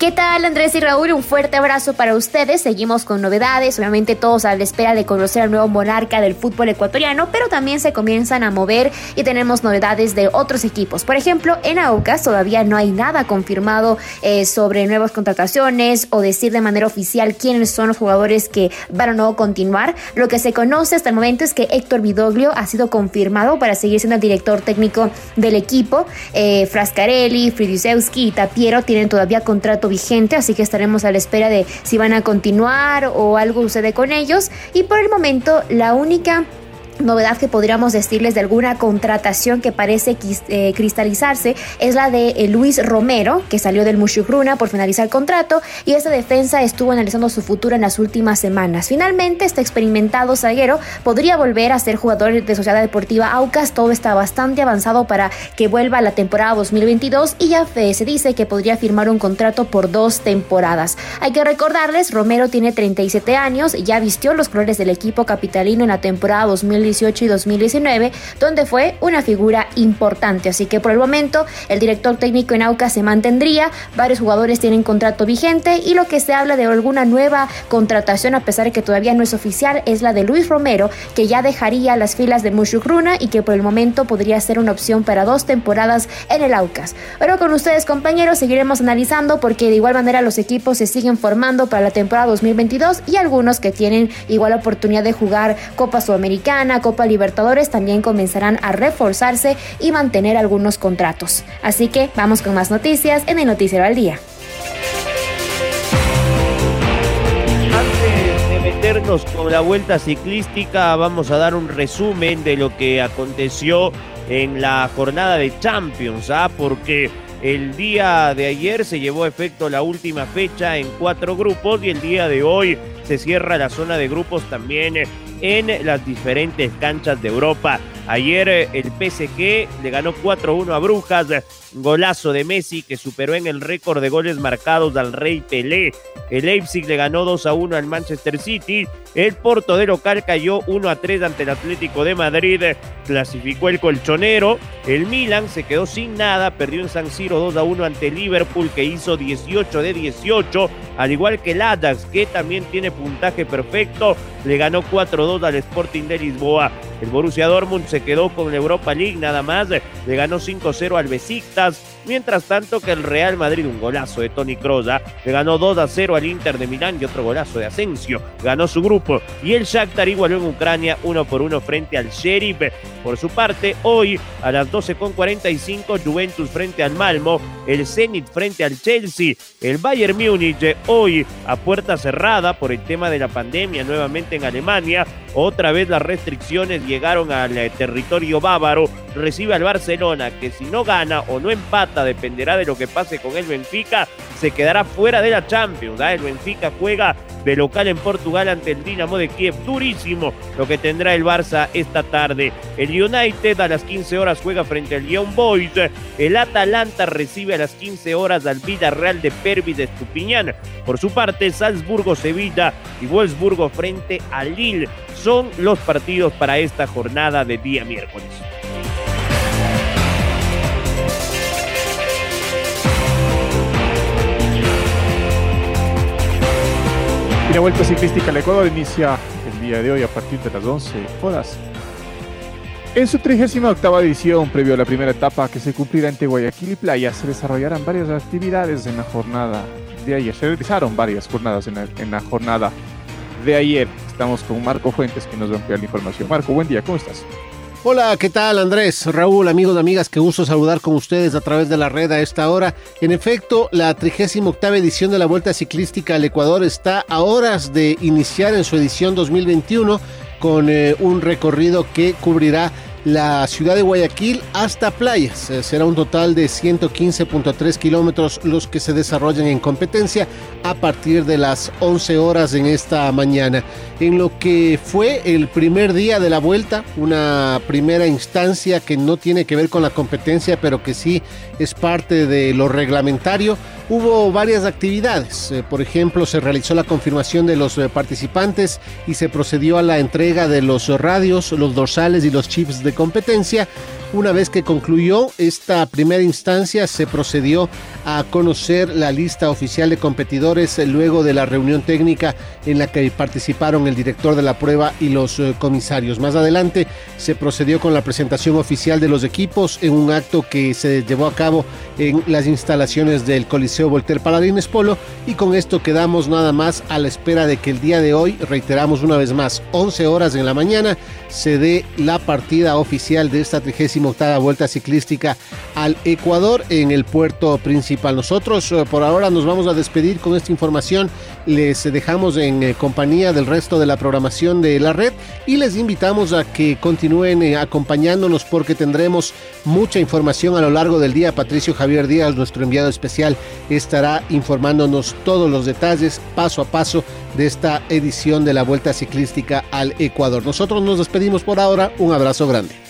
¿Qué 0.00 0.12
tal 0.12 0.46
Andrés 0.46 0.74
y 0.74 0.80
Raúl? 0.80 1.12
Un 1.12 1.22
fuerte 1.22 1.58
abrazo 1.58 1.92
para 1.92 2.14
ustedes. 2.14 2.62
Seguimos 2.62 3.04
con 3.04 3.20
novedades, 3.20 3.78
obviamente 3.78 4.16
todos 4.16 4.46
a 4.46 4.54
la 4.54 4.64
espera 4.64 4.94
de 4.94 5.04
conocer 5.04 5.42
al 5.42 5.50
nuevo 5.50 5.68
monarca 5.68 6.22
del 6.22 6.34
fútbol 6.34 6.70
ecuatoriano, 6.70 7.28
pero 7.30 7.50
también 7.50 7.80
se 7.80 7.92
comienzan 7.92 8.42
a 8.42 8.50
mover 8.50 8.92
y 9.14 9.24
tenemos 9.24 9.62
novedades 9.62 10.14
de 10.14 10.30
otros 10.32 10.64
equipos. 10.64 11.04
Por 11.04 11.16
ejemplo, 11.16 11.58
en 11.64 11.78
Aucas 11.78 12.22
todavía 12.22 12.64
no 12.64 12.78
hay 12.78 12.92
nada 12.92 13.24
confirmado 13.24 13.98
eh, 14.22 14.46
sobre 14.46 14.86
nuevas 14.86 15.12
contrataciones 15.12 16.06
o 16.08 16.22
decir 16.22 16.50
de 16.50 16.62
manera 16.62 16.86
oficial 16.86 17.34
quiénes 17.34 17.70
son 17.70 17.88
los 17.88 17.98
jugadores 17.98 18.48
que 18.48 18.70
van 18.88 19.10
a 19.10 19.12
no 19.12 19.36
continuar. 19.36 19.94
Lo 20.14 20.28
que 20.28 20.38
se 20.38 20.54
conoce 20.54 20.96
hasta 20.96 21.10
el 21.10 21.14
momento 21.14 21.44
es 21.44 21.52
que 21.52 21.68
Héctor 21.70 22.00
Vidoglio 22.00 22.52
ha 22.56 22.66
sido 22.66 22.88
confirmado 22.88 23.58
para 23.58 23.74
seguir 23.74 24.00
siendo 24.00 24.14
el 24.14 24.22
director 24.22 24.62
técnico 24.62 25.10
del 25.36 25.56
equipo. 25.56 26.06
Eh, 26.32 26.64
Frascarelli, 26.64 27.50
Fridusewski 27.50 28.28
y 28.28 28.30
Tapiero 28.30 28.82
tienen 28.82 29.10
todavía 29.10 29.42
contrato 29.42 29.89
vigente, 29.90 30.36
así 30.36 30.54
que 30.54 30.62
estaremos 30.62 31.04
a 31.04 31.12
la 31.12 31.18
espera 31.18 31.50
de 31.50 31.66
si 31.82 31.98
van 31.98 32.14
a 32.14 32.22
continuar 32.22 33.12
o 33.14 33.36
algo 33.36 33.60
sucede 33.60 33.92
con 33.92 34.12
ellos. 34.12 34.50
Y 34.72 34.84
por 34.84 34.98
el 34.98 35.10
momento, 35.10 35.62
la 35.68 35.92
única 35.92 36.46
novedad 37.02 37.36
que 37.36 37.48
podríamos 37.48 37.92
decirles 37.92 38.34
de 38.34 38.40
alguna 38.40 38.76
contratación 38.76 39.60
que 39.60 39.72
parece 39.72 40.16
eh, 40.48 40.72
cristalizarse 40.74 41.56
es 41.78 41.94
la 41.94 42.10
de 42.10 42.30
eh, 42.30 42.48
Luis 42.48 42.84
Romero, 42.84 43.42
que 43.48 43.58
salió 43.58 43.84
del 43.84 43.96
Mushugruna 43.96 44.56
por 44.56 44.68
finalizar 44.68 45.04
el 45.04 45.10
contrato 45.10 45.62
y 45.84 45.92
esta 45.92 46.10
defensa 46.10 46.62
estuvo 46.62 46.92
analizando 46.92 47.28
su 47.28 47.42
futuro 47.42 47.74
en 47.74 47.82
las 47.82 47.98
últimas 47.98 48.38
semanas. 48.38 48.88
Finalmente, 48.88 49.44
este 49.44 49.60
experimentado 49.60 50.36
zaguero 50.36 50.78
podría 51.04 51.36
volver 51.36 51.72
a 51.72 51.78
ser 51.78 51.96
jugador 51.96 52.44
de 52.44 52.54
Sociedad 52.54 52.80
Deportiva 52.80 53.30
Aucas. 53.30 53.72
Todo 53.72 53.90
está 53.90 54.14
bastante 54.14 54.62
avanzado 54.62 55.04
para 55.06 55.30
que 55.56 55.68
vuelva 55.68 55.98
a 55.98 56.02
la 56.02 56.12
temporada 56.12 56.54
2022 56.54 57.36
y 57.38 57.48
ya 57.48 57.66
se 57.66 58.04
dice 58.04 58.34
que 58.34 58.46
podría 58.46 58.76
firmar 58.76 59.08
un 59.08 59.18
contrato 59.18 59.64
por 59.64 59.90
dos 59.90 60.20
temporadas. 60.20 60.96
Hay 61.20 61.32
que 61.32 61.44
recordarles, 61.44 62.10
Romero 62.10 62.48
tiene 62.48 62.72
37 62.72 63.36
años, 63.36 63.72
ya 63.72 64.00
vistió 64.00 64.34
los 64.34 64.48
colores 64.48 64.78
del 64.78 64.90
equipo 64.90 65.24
capitalino 65.24 65.84
en 65.84 65.88
la 65.88 66.00
temporada 66.00 66.46
2022 66.46 66.89
2018 66.90 67.24
y 67.24 67.28
2019, 67.28 68.12
donde 68.38 68.66
fue 68.66 68.96
una 69.00 69.22
figura 69.22 69.68
importante. 69.76 70.48
Así 70.48 70.66
que 70.66 70.80
por 70.80 70.92
el 70.92 70.98
momento 70.98 71.46
el 71.68 71.78
director 71.78 72.16
técnico 72.16 72.54
en 72.54 72.62
AUCA 72.62 72.90
se 72.90 73.02
mantendría, 73.02 73.70
varios 73.96 74.18
jugadores 74.18 74.60
tienen 74.60 74.82
contrato 74.82 75.26
vigente 75.26 75.78
y 75.78 75.94
lo 75.94 76.06
que 76.06 76.20
se 76.20 76.34
habla 76.34 76.56
de 76.56 76.64
alguna 76.64 77.04
nueva 77.04 77.48
contratación, 77.68 78.34
a 78.34 78.40
pesar 78.40 78.66
de 78.66 78.72
que 78.72 78.82
todavía 78.82 79.14
no 79.14 79.22
es 79.22 79.34
oficial, 79.34 79.82
es 79.86 80.02
la 80.02 80.12
de 80.12 80.24
Luis 80.24 80.48
Romero, 80.48 80.90
que 81.14 81.26
ya 81.26 81.42
dejaría 81.42 81.96
las 81.96 82.16
filas 82.16 82.42
de 82.42 82.50
Mushukruna 82.50 83.16
y 83.18 83.28
que 83.28 83.42
por 83.42 83.54
el 83.54 83.62
momento 83.62 84.04
podría 84.04 84.40
ser 84.40 84.58
una 84.58 84.72
opción 84.72 85.04
para 85.04 85.24
dos 85.24 85.46
temporadas 85.46 86.08
en 86.28 86.42
el 86.42 86.54
Aucas. 86.54 86.94
Ahora 87.20 87.38
con 87.38 87.52
ustedes 87.52 87.84
compañeros 87.84 88.38
seguiremos 88.38 88.80
analizando 88.80 89.40
porque 89.40 89.70
de 89.70 89.76
igual 89.76 89.94
manera 89.94 90.20
los 90.22 90.38
equipos 90.38 90.78
se 90.78 90.86
siguen 90.86 91.16
formando 91.16 91.68
para 91.68 91.82
la 91.82 91.90
temporada 91.90 92.26
2022 92.26 93.02
y 93.06 93.16
algunos 93.16 93.60
que 93.60 93.70
tienen 93.70 94.10
igual 94.28 94.52
oportunidad 94.52 95.04
de 95.04 95.12
jugar 95.12 95.56
Copa 95.76 96.00
Sudamericana, 96.00 96.69
Copa 96.78 97.06
Libertadores 97.06 97.70
también 97.70 98.02
comenzarán 98.02 98.58
a 98.62 98.70
reforzarse 98.70 99.56
y 99.80 99.90
mantener 99.90 100.36
algunos 100.36 100.78
contratos. 100.78 101.42
Así 101.62 101.88
que 101.88 102.10
vamos 102.14 102.42
con 102.42 102.54
más 102.54 102.70
noticias 102.70 103.24
en 103.26 103.38
el 103.40 103.46
Noticiero 103.46 103.84
al 103.84 103.94
Día. 103.94 104.20
Antes 107.72 108.48
de 108.48 108.60
meternos 108.60 109.24
con 109.36 109.50
la 109.50 109.60
vuelta 109.60 109.98
ciclística, 109.98 110.94
vamos 110.96 111.30
a 111.30 111.38
dar 111.38 111.54
un 111.54 111.68
resumen 111.68 112.44
de 112.44 112.56
lo 112.56 112.76
que 112.76 113.02
aconteció 113.02 113.92
en 114.28 114.60
la 114.60 114.88
jornada 114.94 115.36
de 115.36 115.52
Champions, 115.58 116.30
¿ah? 116.30 116.48
porque 116.56 117.10
el 117.42 117.76
día 117.76 118.34
de 118.34 118.46
ayer 118.46 118.84
se 118.84 119.00
llevó 119.00 119.24
a 119.24 119.28
efecto 119.28 119.68
la 119.68 119.82
última 119.82 120.26
fecha 120.26 120.76
en 120.76 120.86
cuatro 120.98 121.36
grupos 121.36 121.82
y 121.82 121.90
el 121.90 122.00
día 122.00 122.28
de 122.28 122.42
hoy 122.42 122.78
se 123.04 123.18
cierra 123.18 123.58
la 123.58 123.70
zona 123.70 123.96
de 123.96 124.08
grupos 124.08 124.42
también 124.50 124.94
en 125.40 125.84
las 125.86 126.04
diferentes 126.04 126.70
canchas 126.80 127.20
de 127.22 127.28
Europa. 127.28 127.78
Ayer 128.10 128.48
eh, 128.48 128.68
el 128.72 128.86
PSG 128.86 129.68
le 129.84 129.90
ganó 129.90 130.12
4-1 130.12 130.74
a 130.74 130.80
Brujas, 130.80 131.28
golazo 131.74 132.32
de 132.32 132.42
Messi 132.42 132.82
que 132.82 132.96
superó 132.96 133.34
en 133.34 133.46
el 133.46 133.60
récord 133.60 134.02
de 134.02 134.08
goles 134.08 134.36
marcados 134.38 134.96
al 134.96 135.12
Rey 135.12 135.44
Pelé. 135.48 135.92
El 136.28 136.46
Leipzig 136.46 136.88
le 136.88 136.96
ganó 136.96 137.24
2-1 137.24 137.76
al 137.76 137.86
Manchester 137.86 138.40
City. 138.40 138.88
El 139.14 139.36
Porto 139.36 139.76
de 139.76 139.86
local 139.86 140.24
cayó 140.24 140.58
1-3 140.62 141.24
ante 141.24 141.44
el 141.44 141.50
Atlético 141.50 142.02
de 142.02 142.16
Madrid. 142.16 142.60
Clasificó 143.06 143.68
el 143.68 143.78
colchonero. 143.78 144.58
El 144.88 145.06
Milan 145.06 145.48
se 145.48 145.62
quedó 145.62 145.86
sin 145.86 146.16
nada, 146.16 146.50
perdió 146.50 146.80
en 146.80 146.88
San 146.88 147.12
Siro 147.12 147.52
2-1 147.52 147.86
ante 147.86 148.10
Liverpool 148.10 148.70
que 148.74 148.82
hizo 148.82 149.16
18 149.16 149.82
de 149.82 149.92
18, 149.92 150.68
al 150.98 151.12
igual 151.12 151.40
que 151.40 151.52
el 151.52 151.62
Ajax 151.62 152.06
que 152.06 152.26
también 152.26 152.64
tiene 152.72 152.90
puntaje 152.90 153.46
perfecto, 153.46 154.16
le 154.44 154.56
ganó 154.56 154.82
4-2 154.82 155.46
al 155.46 155.54
Sporting 155.54 156.08
de 156.08 156.18
Lisboa. 156.18 156.72
El 157.00 157.08
Borussia 157.08 157.46
Dortmund 157.46 157.86
se 157.86 158.02
quedó 158.02 158.28
con 158.28 158.50
la 158.50 158.56
Europa 158.56 158.94
League 158.94 159.16
nada 159.16 159.42
más, 159.42 159.68
le 159.68 160.16
ganó 160.16 160.38
5-0 160.38 160.98
al 160.98 161.08
Besiktas. 161.08 161.99
Mientras 162.06 162.44
tanto 162.44 162.80
que 162.80 162.92
el 162.92 163.02
Real 163.02 163.36
Madrid, 163.36 163.66
un 163.66 163.80
golazo 163.80 164.20
de 164.20 164.30
Tony 164.30 164.56
Kroos, 164.56 164.86
le 164.86 165.32
ganó 165.32 165.58
2 165.58 165.78
a 165.78 165.88
0 165.88 166.16
al 166.16 166.24
Inter 166.24 166.58
de 166.58 166.66
Milán 166.66 166.98
y 167.00 167.04
otro 167.04 167.22
golazo 167.22 167.58
de 167.58 167.66
Asensio, 167.66 168.20
ganó 168.42 168.66
su 168.66 168.82
grupo. 168.82 169.20
Y 169.42 169.54
el 169.54 169.64
Shakhtar 169.64 170.08
igualó 170.08 170.38
en 170.38 170.46
Ucrania 170.46 170.96
uno 171.02 171.24
por 171.24 171.42
uno 171.42 171.60
frente 171.60 171.98
al 171.98 172.10
Sheriff. 172.10 172.58
Por 173.04 173.16
su 173.16 173.28
parte, 173.28 173.76
hoy 173.82 174.18
a 174.42 174.52
las 174.52 174.70
12.45 174.70 176.02
Juventus 176.02 176.50
frente 176.50 176.82
al 176.82 176.92
Malmo, 176.92 177.40
el 177.66 177.86
Zenit 177.86 178.26
frente 178.26 178.64
al 178.64 178.78
Chelsea, 178.80 179.34
el 179.60 179.78
Bayern 179.78 180.16
Múnich 180.16 180.76
hoy 180.86 181.26
a 181.46 181.56
puerta 181.56 181.96
cerrada 181.96 182.58
por 182.58 182.72
el 182.72 182.82
tema 182.84 183.10
de 183.10 183.18
la 183.18 183.28
pandemia 183.28 183.84
nuevamente 183.84 184.36
en 184.36 184.44
Alemania. 184.44 185.06
Otra 185.34 185.72
vez 185.72 185.88
las 185.88 186.02
restricciones 186.02 186.84
llegaron 186.86 187.30
al 187.30 187.56
eh, 187.56 187.70
territorio 187.70 188.40
bávaro. 188.40 188.88
Recibe 189.14 189.54
al 189.54 189.62
Barcelona 189.62 190.30
que 190.38 190.50
si 190.50 190.64
no 190.64 190.84
gana 190.84 191.20
o 191.20 191.38
no 191.40 191.50
empata, 191.50 191.89
dependerá 191.94 192.56
de 192.56 192.64
lo 192.64 192.76
que 192.76 192.88
pase 192.88 193.18
con 193.18 193.36
el 193.36 193.44
Benfica, 193.44 194.08
se 194.38 194.50
quedará 194.50 194.84
fuera 194.84 195.20
de 195.20 195.30
la 195.30 195.46
Champions. 195.46 196.00
¿ah? 196.00 196.14
El 196.14 196.22
Benfica 196.22 196.72
juega 196.78 197.16
de 197.44 197.56
local 197.56 197.88
en 197.88 197.96
Portugal 197.96 198.48
ante 198.48 198.72
el 198.72 198.84
Dinamo 198.84 199.18
de 199.18 199.28
Kiev. 199.28 199.54
Durísimo 199.64 200.32
lo 200.56 200.66
que 200.66 200.78
tendrá 200.78 201.14
el 201.14 201.24
Barça 201.24 201.68
esta 201.74 202.02
tarde. 202.02 202.52
El 202.76 202.90
United 202.90 203.60
a 203.60 203.68
las 203.68 203.82
15 203.82 204.18
horas 204.18 204.40
juega 204.42 204.64
frente 204.64 204.96
al 204.96 205.06
Young 205.06 205.34
Boys. 205.34 205.70
El 206.18 206.36
Atalanta 206.36 207.06
recibe 207.06 207.54
a 207.54 207.58
las 207.58 207.72
15 207.72 208.14
horas 208.14 208.46
al 208.46 208.58
Villarreal 208.60 209.20
de 209.20 209.30
Pervis 209.30 209.76
de 209.76 209.84
Estupiñán. 209.84 210.54
Por 210.86 210.98
su 210.98 211.10
parte, 211.10 211.50
Salzburgo-Sevilla 211.50 212.72
y 213.00 213.06
Wolfsburgo 213.06 213.68
frente 213.68 214.20
al 214.30 214.54
Lille 214.54 214.88
son 215.14 215.50
los 215.58 215.78
partidos 215.80 216.32
para 216.32 216.58
esta 216.58 216.86
jornada 216.86 217.44
de 217.44 217.58
día 217.58 217.84
miércoles. 217.84 218.28
Y 227.50 227.52
la 227.52 227.58
Vuelta 227.58 227.82
Ciclística 227.82 228.30
al 228.30 228.36
Ecuador 228.36 228.68
inicia 228.68 229.18
el 229.52 229.60
día 229.60 229.82
de 229.82 229.90
hoy 229.90 230.04
a 230.04 230.06
partir 230.06 230.38
de 230.38 230.50
las 230.52 230.64
11 230.64 230.92
horas. 231.20 231.58
En 232.94 233.08
su 233.08 233.18
38 233.18 234.00
edición, 234.02 234.48
previo 234.50 234.74
a 234.74 234.76
la 234.76 234.84
primera 234.84 235.10
etapa 235.10 235.48
que 235.48 235.58
se 235.58 235.74
cumplirá 235.74 236.08
entre 236.08 236.28
Guayaquil 236.28 236.70
y 236.70 236.76
Playa, 236.76 237.12
se 237.12 237.26
desarrollarán 237.26 237.84
varias 237.84 238.08
actividades 238.08 238.86
en 238.86 238.98
la 238.98 239.02
jornada 239.02 239.64
de 240.06 240.14
ayer. 240.14 240.32
Se 240.32 240.46
realizaron 240.46 240.94
varias 240.94 241.26
jornadas 241.26 241.66
en 241.66 241.74
la, 241.74 241.88
en 241.98 242.12
la 242.12 242.20
jornada 242.20 242.70
de 243.44 243.56
ayer. 243.56 243.88
Estamos 244.06 244.44
con 244.44 244.62
Marco 244.62 244.92
Fuentes 244.92 245.26
que 245.26 245.36
nos 245.36 245.50
va 245.50 245.54
a 245.54 245.58
ampliar 245.58 245.80
la 245.80 245.86
información. 245.86 246.28
Marco, 246.28 246.52
buen 246.52 246.68
día, 246.68 246.82
¿cómo 246.82 246.98
estás? 246.98 247.24
Hola, 247.82 248.14
¿qué 248.18 248.28
tal 248.28 248.58
Andrés? 248.58 249.06
Raúl, 249.06 249.48
amigos 249.48 249.78
amigas, 249.78 250.10
qué 250.10 250.20
gusto 250.20 250.44
saludar 250.44 250.82
con 250.82 250.94
ustedes 250.94 251.34
a 251.34 251.40
través 251.40 251.70
de 251.70 251.78
la 251.78 251.88
red 251.88 252.12
a 252.12 252.20
esta 252.20 252.50
hora. 252.50 252.74
En 253.00 253.10
efecto, 253.10 253.70
la 253.72 253.94
38 253.94 254.74
edición 254.74 255.10
de 255.10 255.18
la 255.18 255.24
Vuelta 255.24 255.54
Ciclística 255.54 256.16
al 256.16 256.24
Ecuador 256.26 256.62
está 256.62 257.06
a 257.08 257.22
horas 257.22 257.72
de 257.72 257.96
iniciar 258.02 258.52
en 258.52 258.64
su 258.64 258.76
edición 258.76 259.14
2021 259.14 259.98
con 260.40 260.68
eh, 260.68 260.94
un 260.98 261.22
recorrido 261.22 261.86
que 261.94 262.12
cubrirá 262.12 262.70
la 263.04 263.46
ciudad 263.46 263.74
de 263.74 263.82
Guayaquil 263.82 264.42
hasta 264.52 264.90
playas. 264.90 265.50
Eh, 265.50 265.62
será 265.62 265.84
un 265.84 265.94
total 265.94 266.34
de 266.34 266.46
115.3 266.46 267.76
kilómetros 267.76 268.40
los 268.44 268.66
que 268.66 268.80
se 268.80 268.92
desarrollan 268.92 269.46
en 269.46 269.58
competencia 269.58 270.28
a 270.62 270.74
partir 270.74 271.24
de 271.24 271.38
las 271.38 271.72
11 271.80 272.18
horas 272.18 272.54
en 272.54 272.66
esta 272.66 273.10
mañana. 273.12 273.64
En 274.00 274.18
lo 274.18 274.38
que 274.38 274.78
fue 274.82 275.22
el 275.24 275.48
primer 275.48 275.92
día 275.92 276.20
de 276.20 276.30
la 276.30 276.38
vuelta, 276.38 276.84
una 276.96 277.60
primera 277.66 278.06
instancia 278.06 278.80
que 278.80 278.96
no 278.96 279.16
tiene 279.16 279.44
que 279.44 279.56
ver 279.56 279.68
con 279.68 279.82
la 279.82 279.90
competencia, 279.90 280.60
pero 280.60 280.82
que 280.82 280.94
sí 280.94 281.22
es 281.58 281.74
parte 281.74 282.26
de 282.26 282.54
lo 282.54 282.68
reglamentario, 282.68 283.58
hubo 283.90 284.32
varias 284.32 284.64
actividades. 284.64 285.50
Eh, 285.50 285.62
por 285.68 285.82
ejemplo, 285.82 286.24
se 286.24 286.40
realizó 286.40 286.74
la 286.74 286.84
confirmación 286.84 287.46
de 287.46 287.56
los 287.56 287.76
eh, 287.76 287.88
participantes 287.88 288.80
y 289.06 289.14
se 289.14 289.28
procedió 289.28 289.76
a 289.76 289.82
la 289.82 289.98
entrega 289.98 290.48
de 290.48 290.62
los 290.62 290.88
radios, 290.88 291.52
los 291.52 291.74
dorsales 291.74 292.24
y 292.24 292.30
los 292.30 292.48
chips 292.48 292.82
de 292.82 292.89
competencia. 292.92 293.68
Una 294.12 294.32
vez 294.32 294.50
que 294.50 294.64
concluyó 294.64 295.28
esta 295.38 295.86
primera 295.86 296.20
instancia, 296.20 296.88
se 296.88 297.06
procedió 297.06 297.68
a 298.04 298.24
conocer 298.28 298.88
la 298.88 299.12
lista 299.12 299.50
oficial 299.50 299.88
de 299.88 299.98
competidores 299.98 300.78
luego 300.84 301.22
de 301.22 301.32
la 301.32 301.46
reunión 301.46 301.82
técnica 301.82 302.34
en 302.66 302.80
la 302.80 302.88
que 302.88 303.08
participaron 303.12 303.86
el 303.86 303.94
director 303.94 304.34
de 304.34 304.42
la 304.42 304.58
prueba 304.58 304.92
y 304.98 305.10
los 305.10 305.38
eh, 305.38 305.54
comisarios. 305.56 306.18
Más 306.18 306.34
adelante 306.34 306.88
se 307.18 307.36
procedió 307.36 307.78
con 307.78 307.94
la 307.94 308.02
presentación 308.02 308.56
oficial 308.56 308.98
de 308.98 309.06
los 309.06 309.22
equipos 309.22 309.78
en 309.80 309.92
un 309.92 310.10
acto 310.10 310.42
que 310.42 310.74
se 310.74 311.04
llevó 311.04 311.26
a 311.26 311.34
cabo 311.34 311.64
en 311.96 312.24
las 312.26 312.48
instalaciones 312.48 313.26
del 313.26 313.46
Coliseo 313.46 313.88
Voltaire 313.88 314.20
Paladines 314.20 314.66
Polo 314.66 314.98
y 315.28 315.34
con 315.34 315.54
esto 315.54 315.84
quedamos 315.84 316.26
nada 316.26 316.52
más 316.52 316.82
a 316.88 316.98
la 316.98 317.06
espera 317.06 317.46
de 317.46 317.58
que 317.58 317.70
el 317.70 317.80
día 317.80 318.00
de 318.00 318.12
hoy, 318.12 318.36
reiteramos 318.48 319.04
una 319.04 319.16
vez 319.16 319.32
más, 319.32 319.62
11 319.70 320.08
horas 320.08 320.34
en 320.34 320.46
la 320.46 320.54
mañana, 320.54 320.98
se 321.28 321.58
dé 321.58 321.84
la 321.96 322.18
partida 322.18 322.76
oficial 322.76 323.30
de 323.30 323.40
esta 323.40 323.60
38 324.00 324.40
vuelta 324.40 324.68
ciclística 324.68 325.36
al 325.74 325.96
Ecuador 326.04 326.64
en 326.68 326.90
el 326.90 327.04
puerto 327.04 327.56
principal. 327.58 328.16
Nosotros 328.16 328.70
eh, 328.72 328.84
por 328.90 329.02
ahora 329.02 329.30
nos 329.30 329.46
vamos 329.46 329.66
a 329.66 329.74
despedir 329.74 330.18
con 330.18 330.36
esta 330.36 330.52
información. 330.52 331.10
Les 331.46 331.84
dejamos 331.84 332.36
en 332.36 332.62
eh, 332.62 332.74
compañía 332.74 333.32
del 333.32 333.46
resto 333.46 333.78
de 333.78 333.86
la 333.86 333.96
programación 333.96 334.60
de 334.62 334.80
la 334.80 334.92
red 334.92 335.12
y 335.46 335.56
les 335.56 335.76
invitamos 335.76 336.32
a 336.32 336.44
que 336.44 336.78
continúen 336.80 337.42
eh, 337.42 337.56
acompañándonos 337.56 338.44
porque 338.44 338.74
tendremos 338.74 339.32
mucha 339.64 340.00
información 340.00 340.56
a 340.56 340.60
lo 340.60 340.70
largo 340.70 340.98
del 340.98 341.12
día. 341.12 341.34
Patricio 341.34 341.74
Javier 341.74 342.06
Díaz, 342.06 342.34
nuestro 342.34 342.64
enviado 342.64 342.88
especial, 342.88 343.36
estará 343.68 344.24
informándonos 344.30 345.14
todos 345.24 345.50
los 345.50 345.66
detalles 345.66 346.20
paso 346.34 346.62
a 346.62 346.64
paso 346.64 347.04
de 347.36 347.46
esta 347.46 347.82
edición 347.88 348.44
de 348.44 348.54
la 348.54 348.64
Vuelta 348.64 348.92
Ciclística 348.92 349.64
al 349.70 349.94
Ecuador. 349.98 350.44
Nosotros 350.44 350.82
nos 350.82 350.98
despedimos 350.98 351.44
por 351.44 351.60
ahora. 351.60 351.92
Un 351.98 352.12
abrazo 352.12 352.46
grande. 352.48 352.89